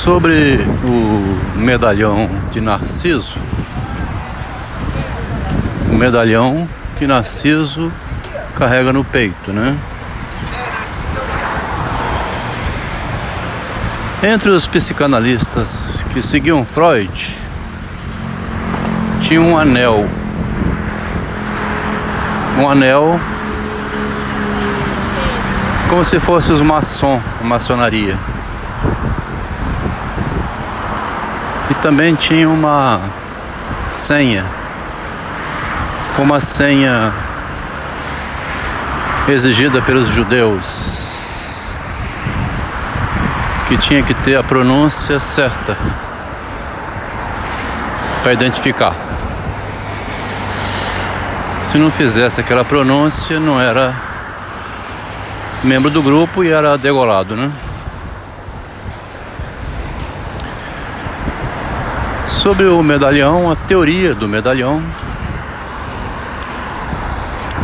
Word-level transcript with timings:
Sobre 0.00 0.58
o 0.82 1.58
medalhão 1.58 2.26
de 2.50 2.58
Narciso, 2.58 3.38
o 5.90 5.94
medalhão 5.94 6.66
que 6.98 7.06
Narciso 7.06 7.92
carrega 8.56 8.94
no 8.94 9.04
peito, 9.04 9.52
né? 9.52 9.76
Entre 14.22 14.48
os 14.48 14.66
psicanalistas 14.66 16.02
que 16.08 16.22
seguiam 16.22 16.64
Freud, 16.64 17.36
tinha 19.20 19.42
um 19.42 19.58
anel. 19.58 20.08
Um 22.58 22.70
anel 22.70 23.20
como 25.90 26.02
se 26.06 26.18
fosse 26.18 26.50
os 26.52 26.62
maçom, 26.62 27.20
a 27.38 27.44
maçonaria. 27.44 28.29
E 31.70 31.74
também 31.74 32.14
tinha 32.14 32.48
uma 32.48 33.00
senha, 33.92 34.44
como 36.16 36.34
a 36.34 36.40
senha 36.40 37.12
exigida 39.28 39.80
pelos 39.80 40.08
judeus 40.08 41.20
que 43.68 43.78
tinha 43.78 44.02
que 44.02 44.12
ter 44.12 44.34
a 44.34 44.42
pronúncia 44.42 45.20
certa 45.20 45.76
para 48.20 48.32
identificar. 48.32 48.92
Se 51.70 51.78
não 51.78 51.88
fizesse 51.88 52.40
aquela 52.40 52.64
pronúncia, 52.64 53.38
não 53.38 53.60
era 53.60 53.94
membro 55.62 55.88
do 55.88 56.02
grupo 56.02 56.42
e 56.42 56.50
era 56.50 56.76
degolado, 56.76 57.36
né? 57.36 57.48
Sobre 62.40 62.64
o 62.64 62.82
medalhão, 62.82 63.50
a 63.50 63.54
teoria 63.54 64.14
do 64.14 64.26
medalhão, 64.26 64.82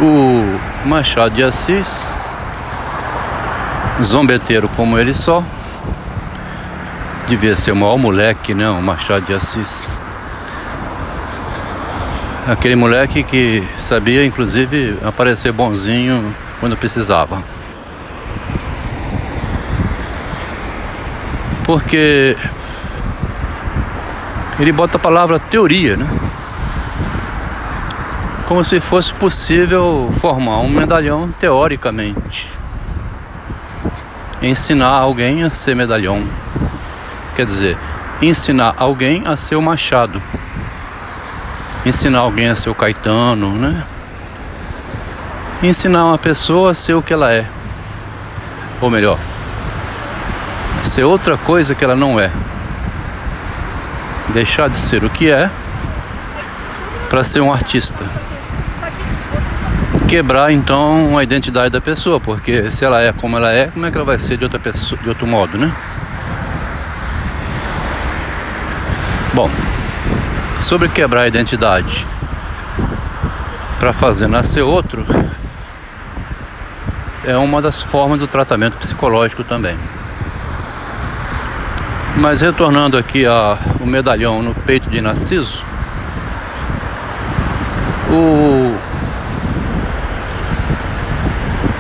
o 0.02 0.58
Machado 0.86 1.34
de 1.34 1.42
Assis, 1.42 2.36
zombeteiro 4.02 4.69
como 4.77 4.98
ele 4.98 5.14
só, 5.14 5.42
Devia 7.27 7.56
ser 7.56 7.72
o 7.72 7.77
maior 7.77 7.97
moleque, 7.97 8.52
né? 8.52 8.69
O 8.69 8.82
Machado 8.82 9.24
de 9.24 9.32
Assis. 9.32 10.00
Aquele 12.47 12.77
moleque 12.77 13.22
que 13.22 13.66
sabia, 13.78 14.27
inclusive, 14.27 14.98
aparecer 15.02 15.52
bonzinho 15.52 16.34
quando 16.60 16.77
precisava. 16.77 17.42
Porque 21.64 22.36
ele 24.58 24.72
bota 24.72 24.96
a 24.96 25.00
palavra 25.00 25.38
teoria, 25.38 25.96
né? 25.96 26.06
Como 28.46 28.64
se 28.64 28.80
fosse 28.80 29.12
possível 29.12 30.10
formar 30.20 30.58
um 30.58 30.68
medalhão 30.68 31.32
teoricamente. 31.38 32.50
Ensinar 34.40 34.88
alguém 34.88 35.42
a 35.42 35.50
ser 35.50 35.74
medalhão. 35.74 36.24
Quer 37.34 37.44
dizer, 37.44 37.76
ensinar 38.22 38.74
alguém 38.78 39.24
a 39.26 39.36
ser 39.36 39.56
o 39.56 39.62
Machado. 39.62 40.22
Ensinar 41.84 42.20
alguém 42.20 42.48
a 42.48 42.54
ser 42.54 42.70
o 42.70 42.74
Caetano, 42.74 43.50
né? 43.52 43.84
Ensinar 45.62 46.04
uma 46.04 46.18
pessoa 46.18 46.70
a 46.70 46.74
ser 46.74 46.94
o 46.94 47.02
que 47.02 47.12
ela 47.12 47.32
é. 47.32 47.46
Ou 48.80 48.91
melhor, 48.91 49.18
ser 50.82 51.04
outra 51.04 51.36
coisa 51.36 51.74
que 51.74 51.84
ela 51.84 51.96
não 51.96 52.18
é. 52.20 52.30
Deixar 54.32 54.69
de 54.69 54.77
ser 54.77 55.05
o 55.05 55.10
que 55.10 55.30
é 55.30 55.50
para 57.08 57.24
ser 57.24 57.41
um 57.41 57.52
artista. 57.52 58.05
Quebrar 60.09 60.53
então 60.53 61.16
a 61.19 61.22
identidade 61.22 61.70
da 61.70 61.81
pessoa, 61.81 62.20
porque 62.20 62.70
se 62.70 62.84
ela 62.84 63.03
é 63.03 63.12
como 63.12 63.37
ela 63.37 63.53
é, 63.53 63.69
como 63.69 63.87
é 63.87 63.91
que 63.91 63.97
ela 63.97 64.04
vai 64.04 64.19
ser 64.19 64.37
de 64.37 64.44
outra 64.44 64.59
pessoa, 64.59 65.00
de 65.00 65.09
outro 65.09 65.26
modo, 65.26 65.59
né? 65.59 65.72
Bom, 69.34 69.50
sobre 70.60 70.88
quebrar 70.88 71.22
a 71.22 71.28
identidade 71.28 72.06
para 73.78 73.93
fazer 73.93 74.26
nascer 74.26 74.62
outro 74.62 75.04
é 77.25 77.37
uma 77.37 77.60
das 77.60 77.82
formas 77.82 78.19
do 78.19 78.26
tratamento 78.26 78.78
psicológico 78.78 79.44
também. 79.44 79.76
Mas 82.19 82.41
retornando 82.41 82.97
aqui 82.97 83.27
ao 83.27 83.59
medalhão 83.81 84.43
no 84.43 84.54
peito 84.54 84.88
de 84.88 85.00
Narciso, 85.00 85.65
o 88.10 88.75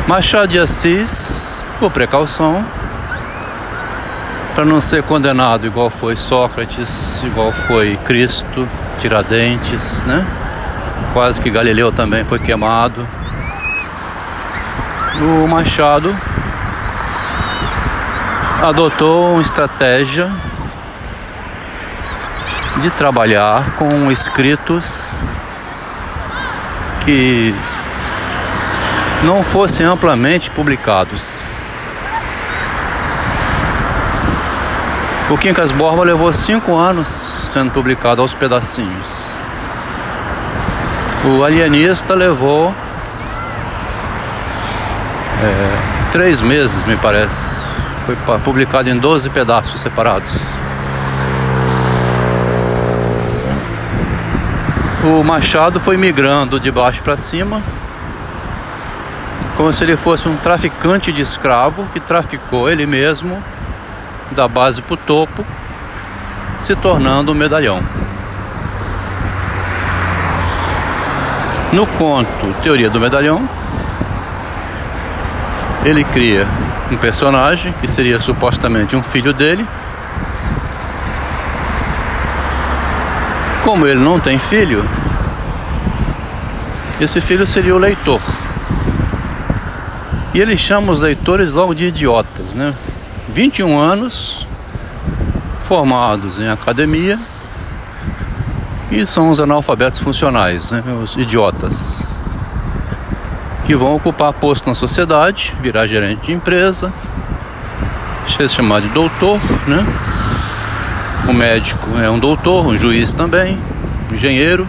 Machado 0.06 0.48
de 0.48 0.58
Assis, 0.58 1.64
por 1.80 1.90
precaução, 1.90 2.64
para 4.54 4.64
não 4.64 4.80
ser 4.80 5.02
condenado 5.02 5.66
igual 5.66 5.90
foi 5.90 6.16
Sócrates, 6.16 7.22
igual 7.22 7.50
foi 7.50 7.98
Cristo, 8.04 8.68
Tiradentes, 9.00 10.02
né? 10.04 10.24
Quase 11.12 11.40
que 11.40 11.50
Galileu 11.50 11.90
também 11.90 12.24
foi 12.24 12.38
queimado. 12.38 13.06
O 15.20 15.48
Machado 15.48 16.14
adotou 18.68 19.34
uma 19.34 19.40
estratégia 19.40 20.28
de 22.78 22.90
trabalhar 22.90 23.76
com 23.76 24.10
escritos 24.10 25.24
que 27.04 27.54
não 29.22 29.44
fossem 29.44 29.86
amplamente 29.86 30.50
publicados. 30.50 31.64
O 35.30 35.38
Quincas 35.38 35.70
Borba 35.70 36.02
levou 36.02 36.32
cinco 36.32 36.74
anos 36.74 37.06
sendo 37.52 37.70
publicado 37.70 38.20
aos 38.20 38.34
pedacinhos. 38.34 39.30
O 41.24 41.44
Alienista 41.44 42.14
levou 42.14 42.74
é, 45.40 46.10
três 46.10 46.40
meses, 46.40 46.82
me 46.82 46.96
parece. 46.96 47.85
Foi 48.06 48.16
publicado 48.38 48.88
em 48.88 48.96
12 48.96 49.28
pedaços 49.30 49.80
separados. 49.80 50.38
O 55.02 55.24
Machado 55.24 55.80
foi 55.80 55.96
migrando 55.96 56.60
de 56.60 56.70
baixo 56.70 57.02
para 57.02 57.16
cima, 57.16 57.60
como 59.56 59.72
se 59.72 59.82
ele 59.82 59.96
fosse 59.96 60.28
um 60.28 60.36
traficante 60.36 61.12
de 61.12 61.20
escravo 61.20 61.84
que 61.92 61.98
traficou 61.98 62.70
ele 62.70 62.86
mesmo 62.86 63.42
da 64.30 64.46
base 64.46 64.80
para 64.80 64.94
o 64.94 64.96
topo, 64.96 65.44
se 66.60 66.76
tornando 66.76 67.32
um 67.32 67.34
medalhão. 67.34 67.82
No 71.72 71.86
conto 71.88 72.54
Teoria 72.62 72.88
do 72.88 73.00
Medalhão, 73.00 73.48
ele 75.84 76.04
cria 76.04 76.46
um 76.90 76.96
personagem 76.96 77.72
que 77.80 77.88
seria 77.88 78.18
supostamente 78.20 78.94
um 78.96 79.02
filho 79.02 79.32
dele. 79.32 79.66
Como 83.64 83.86
ele 83.86 83.98
não 83.98 84.20
tem 84.20 84.38
filho, 84.38 84.84
esse 87.00 87.20
filho 87.20 87.44
seria 87.44 87.74
o 87.74 87.78
leitor. 87.78 88.20
E 90.32 90.40
ele 90.40 90.56
chama 90.56 90.92
os 90.92 91.00
leitores 91.00 91.52
logo 91.52 91.74
de 91.74 91.86
idiotas, 91.86 92.54
né? 92.54 92.74
21 93.28 93.78
anos, 93.78 94.46
formados 95.66 96.38
em 96.38 96.48
academia 96.48 97.18
e 98.90 99.04
são 99.04 99.30
os 99.30 99.40
analfabetos 99.40 99.98
funcionais, 99.98 100.70
né, 100.70 100.82
os 101.02 101.16
idiotas, 101.16 102.15
que 103.66 103.74
vão 103.74 103.94
ocupar 103.96 104.32
posto 104.32 104.68
na 104.68 104.74
sociedade, 104.74 105.54
virar 105.60 105.86
gerente 105.86 106.26
de 106.26 106.32
empresa, 106.32 106.92
ser 108.36 108.48
chamado 108.48 108.86
de 108.86 108.94
doutor, 108.94 109.40
né? 109.66 109.84
O 111.28 111.32
médico 111.32 111.98
é 112.00 112.08
um 112.08 112.18
doutor, 112.18 112.64
um 112.64 112.78
juiz 112.78 113.12
também, 113.12 113.58
um 114.10 114.14
engenheiro. 114.14 114.66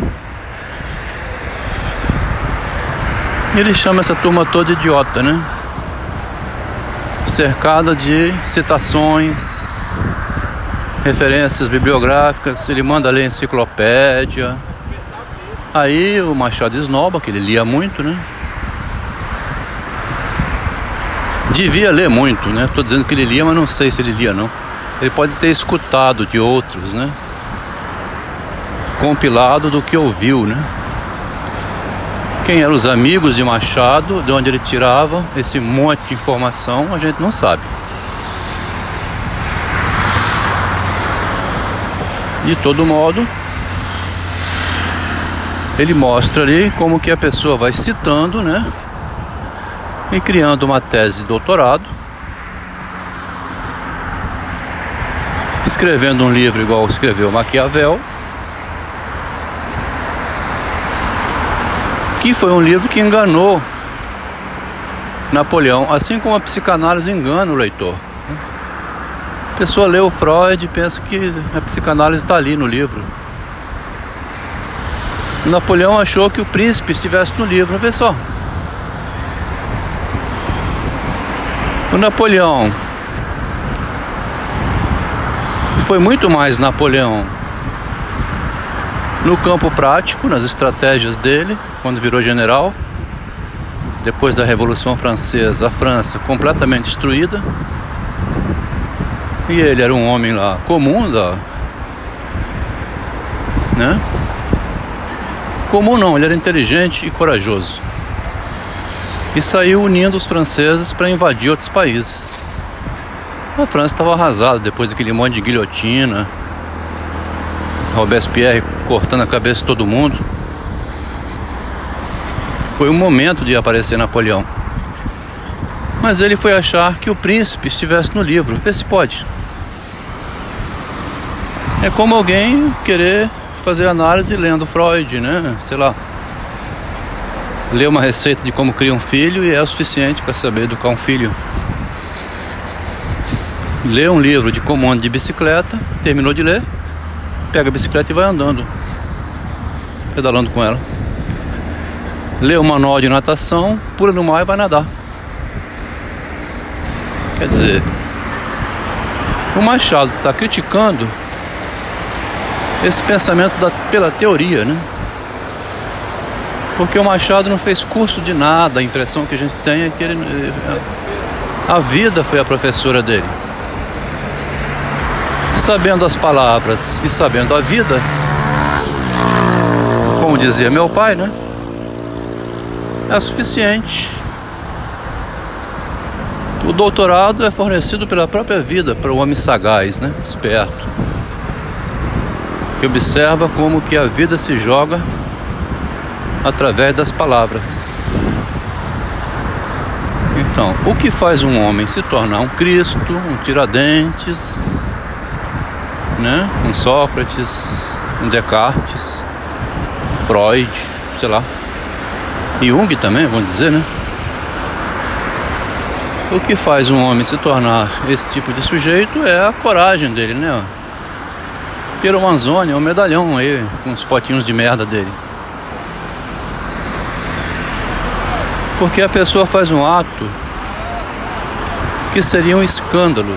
Ele 3.55 3.73
chama 3.73 3.99
essa 3.99 4.15
turma 4.15 4.45
toda 4.45 4.73
de 4.73 4.79
idiota, 4.79 5.21
né? 5.21 5.39
cercada 7.27 7.93
de 7.93 8.33
citações, 8.45 9.81
referências 11.03 11.67
bibliográficas, 11.67 12.67
ele 12.69 12.81
manda 12.81 13.11
ler 13.11 13.27
enciclopédia. 13.27 14.55
Aí 15.73 16.21
o 16.21 16.33
Machado 16.33 16.77
esnoba, 16.77 17.19
que 17.19 17.29
ele 17.29 17.39
lia 17.39 17.63
muito, 17.65 18.01
né? 18.01 18.17
Devia 21.51 21.91
ler 21.91 22.09
muito, 22.09 22.49
né? 22.49 22.69
Tô 22.73 22.83
dizendo 22.83 23.05
que 23.05 23.13
ele 23.13 23.25
lia, 23.25 23.43
mas 23.43 23.55
não 23.55 23.65
sei 23.65 23.89
se 23.89 24.01
ele 24.01 24.11
lia 24.11 24.33
não. 24.33 24.49
Ele 25.01 25.09
pode 25.09 25.33
ter 25.33 25.49
escutado 25.49 26.25
de 26.25 26.39
outros, 26.39 26.93
né? 26.93 27.09
Compilado 28.99 29.69
do 29.69 29.81
que 29.81 29.95
ouviu, 29.95 30.45
né? 30.45 30.57
Quem 32.45 32.61
eram 32.61 32.73
os 32.73 32.85
amigos 32.85 33.35
de 33.35 33.43
Machado, 33.43 34.23
de 34.23 34.31
onde 34.31 34.49
ele 34.49 34.59
tirava 34.59 35.23
esse 35.35 35.59
monte 35.59 35.99
de 36.07 36.13
informação, 36.13 36.93
a 36.93 36.97
gente 36.97 37.21
não 37.21 37.31
sabe. 37.31 37.61
De 42.45 42.55
todo 42.55 42.85
modo, 42.85 43.27
ele 45.77 45.93
mostra 45.93 46.43
ali 46.43 46.71
como 46.77 46.99
que 46.99 47.11
a 47.11 47.17
pessoa 47.17 47.57
vai 47.57 47.73
citando, 47.73 48.41
né? 48.41 48.65
E 50.11 50.21
criando 50.21 50.63
uma 50.63 50.79
tese 50.79 51.19
de 51.19 51.25
doutorado. 51.25 51.83
Escrevendo 55.65 56.23
um 56.23 56.31
livro 56.31 56.61
igual 56.61 56.85
escreveu 56.87 57.31
Maquiavel. 57.31 57.99
Que 62.21 62.33
foi 62.33 62.51
um 62.51 62.61
livro 62.61 62.87
que 62.87 62.99
enganou 62.99 63.61
Napoleão, 65.31 65.91
assim 65.91 66.19
como 66.19 66.35
a 66.35 66.39
psicanálise 66.39 67.11
engana 67.11 67.51
o 67.51 67.55
leitor. 67.55 67.95
A 69.53 69.57
pessoa 69.57 69.87
lê 69.87 69.99
o 69.99 70.09
Freud 70.09 70.63
e 70.63 70.67
pensa 70.67 71.01
que 71.01 71.33
a 71.55 71.61
psicanálise 71.61 72.23
está 72.23 72.35
ali 72.35 72.55
no 72.55 72.65
livro. 72.65 73.03
Napoleão 75.45 75.99
achou 75.99 76.29
que 76.29 76.39
o 76.39 76.45
príncipe 76.45 76.91
estivesse 76.91 77.33
no 77.37 77.45
livro. 77.45 77.77
Vê 77.77 77.91
só. 77.91 78.15
O 81.97 81.99
Napoleão 81.99 82.71
foi 85.87 85.97
muito 85.97 86.29
mais 86.29 86.59
Napoleão 86.59 87.25
no 89.25 89.35
campo 89.35 89.71
prático, 89.71 90.27
nas 90.27 90.43
estratégias 90.43 91.17
dele, 91.17 91.57
quando 91.81 91.99
virou 91.99 92.21
general. 92.21 92.71
Depois 94.03 94.35
da 94.35 94.45
Revolução 94.45 94.95
Francesa, 94.95 95.69
a 95.69 95.71
França 95.71 96.19
completamente 96.19 96.83
destruída. 96.83 97.43
E 99.49 99.59
ele 99.59 99.81
era 99.81 99.91
um 99.91 100.07
homem 100.07 100.33
lá 100.33 100.59
comum 100.67 101.09
da. 101.09 101.33
Né? 103.75 103.99
Comum 105.71 105.97
não, 105.97 106.15
ele 106.15 106.25
era 106.25 106.35
inteligente 106.35 107.07
e 107.07 107.09
corajoso. 107.09 107.86
E 109.37 109.41
saiu 109.41 109.83
unindo 109.83 110.17
os 110.17 110.25
franceses 110.25 110.91
para 110.91 111.11
invadir 111.11 111.51
outros 111.51 111.69
países. 111.69 112.59
A 113.55 113.67
França 113.67 113.93
estava 113.93 114.13
arrasada 114.13 114.57
depois 114.57 114.89
daquele 114.89 115.13
monte 115.13 115.35
de 115.35 115.41
guilhotina. 115.41 116.27
Robespierre 117.93 118.63
cortando 118.87 119.21
a 119.21 119.27
cabeça 119.27 119.61
de 119.61 119.67
todo 119.67 119.85
mundo. 119.85 120.17
Foi 122.79 122.89
o 122.89 122.93
momento 122.95 123.45
de 123.45 123.55
aparecer 123.55 123.95
Napoleão. 123.95 124.43
Mas 126.01 126.19
ele 126.19 126.35
foi 126.35 126.53
achar 126.53 126.95
que 126.95 127.11
o 127.11 127.15
príncipe 127.15 127.67
estivesse 127.67 128.15
no 128.15 128.23
livro. 128.23 128.55
Vê 128.55 128.73
se 128.73 128.83
pode. 128.83 129.23
É 131.83 131.91
como 131.91 132.15
alguém 132.15 132.73
querer 132.83 133.29
fazer 133.63 133.87
análise 133.87 134.35
lendo 134.35 134.65
Freud, 134.65 135.19
né? 135.19 135.55
Sei 135.61 135.77
lá. 135.77 135.93
Ler 137.73 137.87
uma 137.87 138.01
receita 138.01 138.43
de 138.43 138.51
como 138.51 138.71
criar 138.71 138.93
um 138.93 138.99
filho 138.99 139.43
e 139.43 139.53
é 139.53 139.61
o 139.61 139.67
suficiente 139.67 140.21
para 140.21 140.33
saber 140.33 140.63
educar 140.63 140.87
um 140.87 140.95
filho. 140.95 141.29
Lê 143.85 144.07
um 144.07 144.19
livro 144.19 144.51
de 144.51 144.61
como 144.61 144.89
anda 144.89 145.01
de 145.01 145.09
bicicleta, 145.09 145.77
terminou 146.03 146.33
de 146.33 146.43
ler, 146.43 146.63
pega 147.51 147.69
a 147.69 147.71
bicicleta 147.71 148.11
e 148.11 148.15
vai 148.15 148.25
andando, 148.25 148.65
pedalando 150.15 150.49
com 150.49 150.63
ela. 150.63 150.79
Lê 152.41 152.55
o 152.55 152.63
manual 152.63 153.01
de 153.01 153.09
natação, 153.09 153.79
pula 153.97 154.13
no 154.13 154.23
mar 154.23 154.41
e 154.41 154.45
vai 154.45 154.55
nadar. 154.55 154.85
Quer 157.37 157.47
dizer, 157.49 157.83
o 159.55 159.61
Machado 159.61 160.11
está 160.17 160.31
criticando 160.31 161.07
esse 162.83 163.03
pensamento 163.03 163.53
da, 163.59 163.69
pela 163.91 164.09
teoria, 164.09 164.63
né? 164.63 164.77
Porque 166.77 166.99
o 166.99 167.03
Machado 167.03 167.49
não 167.49 167.57
fez 167.57 167.83
curso 167.83 168.21
de 168.21 168.33
nada, 168.33 168.79
a 168.79 168.83
impressão 168.83 169.25
que 169.25 169.33
a 169.33 169.37
gente 169.37 169.53
tem 169.65 169.83
é 169.83 169.89
que 169.89 170.03
ele, 170.03 170.53
a 171.67 171.79
vida 171.79 172.23
foi 172.23 172.39
a 172.39 172.45
professora 172.45 173.01
dele. 173.01 173.25
Sabendo 175.57 176.05
as 176.05 176.15
palavras 176.15 177.01
e 177.03 177.09
sabendo 177.09 177.55
a 177.55 177.59
vida, 177.59 177.99
como 180.21 180.37
dizia 180.37 180.69
meu 180.69 180.87
pai, 180.87 181.15
né? 181.15 181.31
É 183.09 183.19
suficiente. 183.19 184.11
O 186.63 186.71
doutorado 186.71 187.43
é 187.43 187.49
fornecido 187.49 188.05
pela 188.05 188.27
própria 188.27 188.59
vida 188.59 188.93
para 188.93 189.11
o 189.11 189.17
homem 189.17 189.35
sagaz, 189.35 189.99
né? 189.99 190.11
Esperto 190.23 190.85
que 192.79 192.85
observa 192.85 193.49
como 193.49 193.81
que 193.81 193.97
a 193.97 194.05
vida 194.05 194.37
se 194.37 194.57
joga 194.59 195.01
através 196.47 196.95
das 196.95 197.11
palavras. 197.11 198.25
Então, 200.37 200.73
o 200.85 200.95
que 200.95 201.11
faz 201.11 201.43
um 201.43 201.59
homem 201.61 201.85
se 201.85 202.01
tornar 202.03 202.39
um 202.39 202.47
Cristo, 202.47 203.13
um 203.13 203.37
Tiradentes, 203.43 204.91
né? 206.19 206.49
um 206.67 206.73
Sócrates, 206.73 207.97
um 208.23 208.29
Descartes, 208.29 209.25
Freud, 210.25 210.69
sei 211.19 211.29
lá, 211.29 211.43
e 212.61 212.67
Jung 212.67 212.95
também, 212.95 213.25
vamos 213.27 213.49
dizer, 213.49 213.71
né? 213.71 213.83
O 216.31 216.39
que 216.39 216.55
faz 216.55 216.89
um 216.89 217.03
homem 217.03 217.23
se 217.23 217.37
tornar 217.37 217.89
esse 218.09 218.29
tipo 218.31 218.51
de 218.51 218.61
sujeito 218.61 219.25
é 219.25 219.47
a 219.47 219.53
coragem 219.53 220.13
dele, 220.13 220.33
né? 220.33 220.61
Piero 222.01 222.19
Manzoni, 222.19 222.71
é 222.71 222.75
um 222.75 222.79
medalhão 222.79 223.37
aí, 223.37 223.63
com 223.83 223.91
os 223.91 224.03
potinhos 224.03 224.43
de 224.43 224.53
merda 224.53 224.85
dele. 224.85 225.11
Porque 228.79 229.01
a 229.01 229.09
pessoa 229.09 229.45
faz 229.45 229.71
um 229.71 229.85
ato 229.85 230.25
que 232.13 232.21
seria 232.21 232.55
um 232.55 232.63
escândalo. 232.63 233.35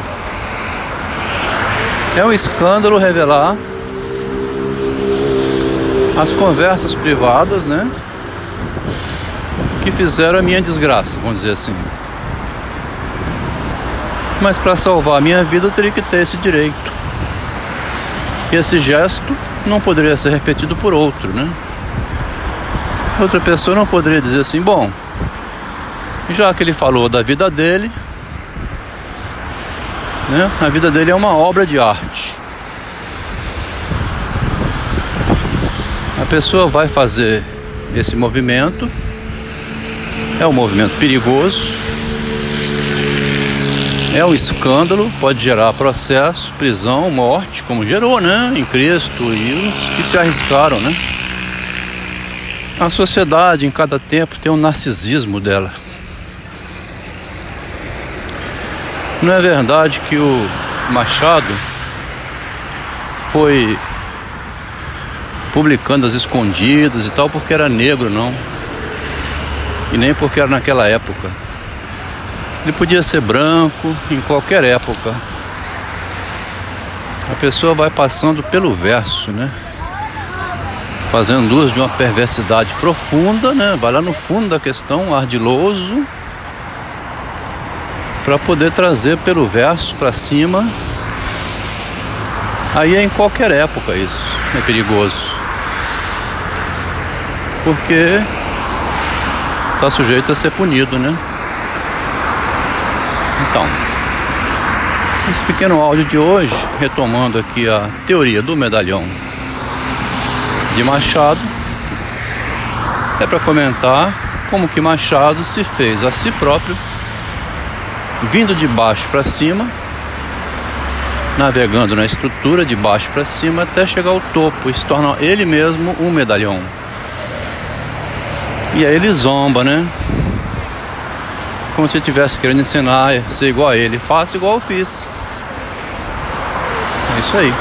É 2.17 2.25
um 2.25 2.33
escândalo 2.33 2.99
revelar 2.99 3.57
as 6.21 6.31
conversas 6.31 6.95
privadas, 6.95 7.65
né? 7.65 7.91
Que 9.83 9.91
fizeram 9.91 10.39
a 10.39 10.43
minha 10.43 10.61
desgraça, 10.61 11.19
vamos 11.23 11.41
dizer 11.41 11.53
assim. 11.53 11.75
Mas 14.43 14.59
para 14.59 14.77
salvar 14.77 15.19
a 15.19 15.21
minha 15.21 15.43
vida 15.45 15.67
eu 15.67 15.71
teria 15.71 15.91
que 15.91 16.03
ter 16.03 16.23
esse 16.23 16.37
direito. 16.37 16.93
E 18.53 18.57
esse 18.57 18.79
gesto 18.79 19.37
não 19.67 19.81
poderia 19.81 20.17
ser 20.17 20.31
repetido 20.31 20.75
por 20.77 20.93
outro, 20.93 21.29
né? 21.29 21.49
Outra 23.21 23.41
pessoa 23.41 23.77
não 23.77 23.87
poderia 23.87 24.21
dizer 24.21 24.41
assim, 24.41 24.61
bom, 24.61 24.91
já 26.35 26.53
que 26.55 26.63
ele 26.63 26.73
falou 26.73 27.09
da 27.09 27.23
vida 27.23 27.51
dele, 27.51 27.91
né? 30.31 30.51
A 30.61 30.69
vida 30.69 30.91
dele 30.91 31.11
é 31.11 31.15
uma 31.15 31.35
obra 31.37 31.67
de 31.67 31.79
arte. 31.79 32.35
A 36.21 36.27
pessoa 36.27 36.69
vai 36.69 36.87
fazer 36.87 37.43
esse 37.95 38.15
movimento, 38.15 38.89
é 40.39 40.47
um 40.47 40.53
movimento 40.53 40.97
perigoso, 40.99 41.73
é 44.15 44.25
um 44.25 44.35
escândalo, 44.35 45.11
pode 45.21 45.43
gerar 45.43 45.73
processo, 45.73 46.53
prisão, 46.59 47.11
morte, 47.11 47.63
como 47.65 47.87
gerou, 47.87 48.21
né, 48.21 48.53
em 48.57 48.65
Cristo 48.65 49.23
e 49.35 49.69
os 49.69 49.89
que 49.97 50.07
se 50.07 50.19
arriscaram, 50.19 50.81
né? 50.81 50.93
A 52.79 52.89
sociedade 52.89 53.67
em 53.67 53.71
cada 53.71 53.99
tempo 53.99 54.37
tem 54.41 54.51
um 54.51 54.57
narcisismo 54.57 55.41
dela. 55.41 55.73
Não 59.23 59.35
é 59.35 59.41
verdade 59.41 60.01
que 60.09 60.17
o 60.17 60.49
Machado 60.93 61.55
foi 63.31 63.79
publicando 65.53 66.07
as 66.07 66.15
escondidas 66.15 67.05
e 67.05 67.11
tal 67.11 67.29
porque 67.29 67.53
era 67.53 67.69
negro, 67.69 68.09
não. 68.09 68.33
E 69.93 69.99
nem 69.99 70.15
porque 70.15 70.41
era 70.41 70.49
naquela 70.49 70.89
época. 70.89 71.31
Ele 72.63 72.73
podia 72.73 73.03
ser 73.03 73.21
branco 73.21 73.95
em 74.11 74.23
qualquer 74.23 74.65
época. 74.65 75.15
A 77.31 77.35
pessoa 77.41 77.75
vai 77.75 77.91
passando 77.91 78.43
pelo 78.43 78.73
verso, 78.75 79.31
né? 79.31 79.51
Fazendo 81.13 81.53
uso 81.59 81.73
de 81.73 81.81
uma 81.81 81.89
perversidade 81.91 82.73
profunda, 82.81 83.53
né? 83.53 83.77
Vai 83.79 83.93
lá 83.93 84.01
no 84.01 84.15
fundo 84.15 84.49
da 84.49 84.59
questão, 84.59 85.15
ardiloso, 85.15 86.07
para 88.25 88.39
poder 88.39 88.71
trazer 88.73 89.17
pelo 89.19 89.47
verso 89.47 89.95
para 89.97 90.13
cima 90.13 90.67
Aí 92.75 92.95
é 92.95 93.03
em 93.03 93.09
qualquer 93.09 93.51
época 93.51 93.95
isso 93.97 94.33
é 94.57 94.61
perigoso. 94.61 95.35
Porque 97.65 98.21
está 99.75 99.91
sujeito 99.91 100.31
a 100.31 100.37
ser 100.37 100.53
punido, 100.53 100.97
né? 100.97 101.13
Então, 103.49 103.67
esse 105.31 105.43
pequeno 105.43 105.81
áudio 105.81 106.05
de 106.05 106.17
hoje, 106.17 106.55
retomando 106.79 107.41
aqui 107.41 107.69
a 107.69 107.89
teoria 108.07 108.41
do 108.41 108.57
medalhão 108.57 109.05
de 110.77 110.85
Machado, 110.85 111.41
é 113.21 113.27
para 113.27 113.41
comentar 113.41 114.47
como 114.49 114.69
que 114.69 114.81
Machado 114.81 115.45
se 115.45 115.65
fez 115.65 116.05
a 116.05 116.13
si 116.13 116.31
próprio, 116.33 116.77
vindo 118.25 118.55
de 118.55 118.67
baixo 118.69 119.07
para 119.11 119.23
cima, 119.23 119.67
navegando 121.39 121.97
na 121.97 122.05
estrutura 122.05 122.65
de 122.65 122.77
baixo 122.77 123.09
para 123.13 123.25
cima 123.25 123.63
até 123.63 123.87
chegar 123.87 124.11
ao 124.11 124.21
topo 124.35 124.69
e 124.69 124.75
se 124.75 124.85
torna 124.85 125.17
ele 125.21 125.45
mesmo 125.45 125.97
um 126.01 126.11
medalhão. 126.11 126.61
E 128.75 128.85
aí 128.85 128.95
ele 128.95 129.11
zomba, 129.11 129.65
né? 129.65 129.87
Como 131.75 131.89
se 131.89 131.99
estivesse 131.99 132.39
querendo 132.39 132.61
ensinar 132.61 133.15
a 133.15 133.31
ser 133.31 133.49
igual 133.49 133.71
a 133.71 133.77
ele. 133.77 133.99
Faço 133.99 134.37
igual 134.37 134.55
eu 134.55 134.61
fiz. 134.61 135.27
É 137.17 137.21
isso 137.21 137.37
aí. 137.37 137.53